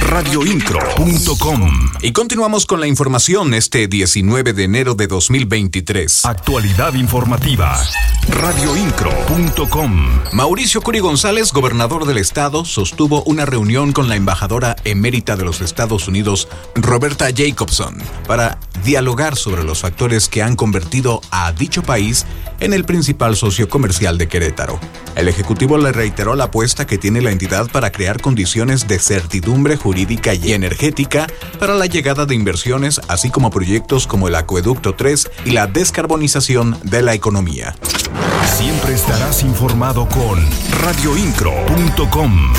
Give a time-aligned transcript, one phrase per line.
[0.00, 6.24] Radioincro.com Y continuamos con la información este 19 de enero de 2023.
[6.24, 7.78] Actualidad informativa.
[8.28, 15.44] Radioincro.com Mauricio Curi González, gobernador del estado, sostuvo una reunión con la embajadora emérita de
[15.44, 21.82] los Estados Unidos, Roberta Jacobson, para dialogar sobre los factores que han convertido a dicho
[21.82, 22.24] país
[22.60, 24.80] en el principal socio comercial de Querétaro.
[25.16, 29.76] El Ejecutivo le reiteró la apuesta que tiene la entidad para crear condiciones de certidumbre
[29.76, 31.26] jurídica y energética
[31.58, 36.78] para la llegada de inversiones, así como proyectos como el Acueducto 3 y la descarbonización
[36.82, 37.74] de la economía.
[38.58, 40.38] Siempre estarás informado con
[40.82, 42.52] radioincro.com.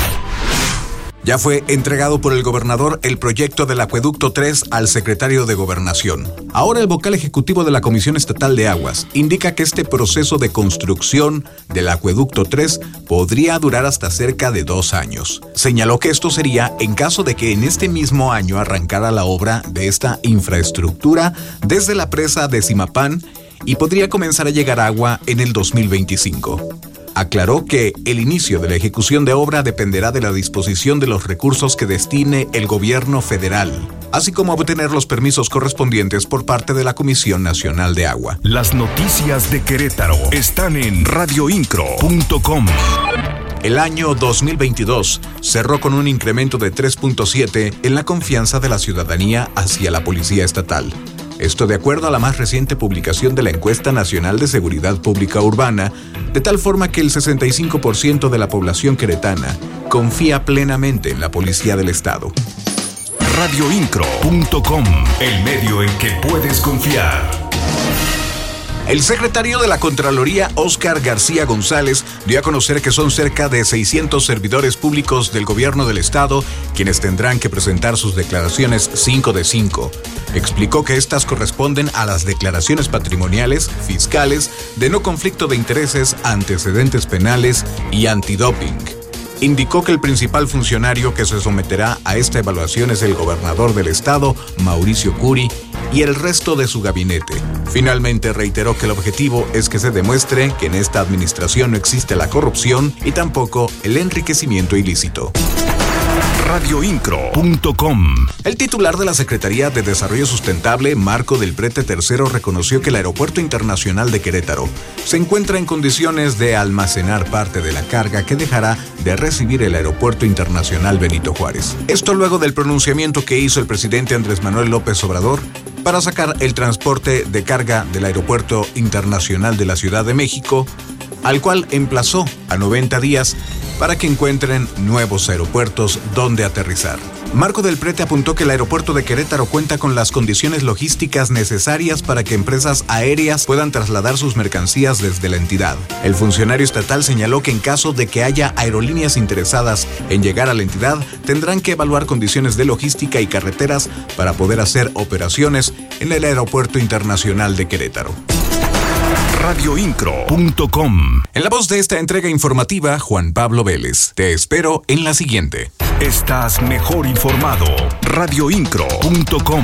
[1.28, 6.26] Ya fue entregado por el gobernador el proyecto del Acueducto 3 al secretario de Gobernación.
[6.54, 10.48] Ahora el vocal ejecutivo de la Comisión Estatal de Aguas indica que este proceso de
[10.48, 15.42] construcción del Acueducto 3 podría durar hasta cerca de dos años.
[15.52, 19.62] Señaló que esto sería en caso de que en este mismo año arrancara la obra
[19.68, 23.22] de esta infraestructura desde la presa de Simapán
[23.66, 26.87] y podría comenzar a llegar agua en el 2025
[27.18, 31.26] aclaró que el inicio de la ejecución de obra dependerá de la disposición de los
[31.26, 36.84] recursos que destine el gobierno federal, así como obtener los permisos correspondientes por parte de
[36.84, 38.38] la Comisión Nacional de Agua.
[38.42, 42.66] Las noticias de Querétaro están en radioincro.com.
[43.64, 49.50] El año 2022 cerró con un incremento de 3.7 en la confianza de la ciudadanía
[49.56, 50.92] hacia la Policía Estatal.
[51.38, 55.40] Esto de acuerdo a la más reciente publicación de la Encuesta Nacional de Seguridad Pública
[55.40, 55.92] Urbana,
[56.32, 59.56] de tal forma que el 65% de la población queretana
[59.88, 62.32] confía plenamente en la Policía del Estado.
[63.36, 64.84] Radioincro.com,
[65.20, 67.37] el medio en que puedes confiar.
[68.88, 73.62] El secretario de la Contraloría, Óscar García González, dio a conocer que son cerca de
[73.62, 76.42] 600 servidores públicos del gobierno del estado
[76.74, 79.90] quienes tendrán que presentar sus declaraciones 5 de 5.
[80.34, 87.04] Explicó que estas corresponden a las declaraciones patrimoniales, fiscales, de no conflicto de intereses, antecedentes
[87.04, 88.98] penales y antidoping
[89.40, 93.88] indicó que el principal funcionario que se someterá a esta evaluación es el gobernador del
[93.88, 95.48] estado, Mauricio Curi,
[95.92, 97.34] y el resto de su gabinete.
[97.70, 102.16] Finalmente reiteró que el objetivo es que se demuestre que en esta administración no existe
[102.16, 105.32] la corrupción y tampoco el enriquecimiento ilícito
[106.48, 108.26] radioincro.com.
[108.42, 112.96] El titular de la Secretaría de Desarrollo Sustentable, Marco del Prete III, reconoció que el
[112.96, 114.66] Aeropuerto Internacional de Querétaro
[115.04, 119.74] se encuentra en condiciones de almacenar parte de la carga que dejará de recibir el
[119.74, 121.76] Aeropuerto Internacional Benito Juárez.
[121.86, 125.40] Esto luego del pronunciamiento que hizo el presidente Andrés Manuel López Obrador
[125.84, 130.66] para sacar el transporte de carga del Aeropuerto Internacional de la Ciudad de México,
[131.22, 133.36] al cual emplazó a 90 días
[133.78, 136.98] para que encuentren nuevos aeropuertos donde aterrizar.
[137.34, 142.02] Marco del Prete apuntó que el aeropuerto de Querétaro cuenta con las condiciones logísticas necesarias
[142.02, 145.76] para que empresas aéreas puedan trasladar sus mercancías desde la entidad.
[146.02, 150.54] El funcionario estatal señaló que en caso de que haya aerolíneas interesadas en llegar a
[150.54, 156.12] la entidad, tendrán que evaluar condiciones de logística y carreteras para poder hacer operaciones en
[156.12, 158.37] el Aeropuerto Internacional de Querétaro
[159.48, 161.22] radioincro.com.
[161.32, 164.12] En la voz de esta entrega informativa, Juan Pablo Vélez.
[164.14, 165.70] Te espero en la siguiente.
[166.00, 167.64] Estás mejor informado.
[168.02, 169.62] radioincro.com.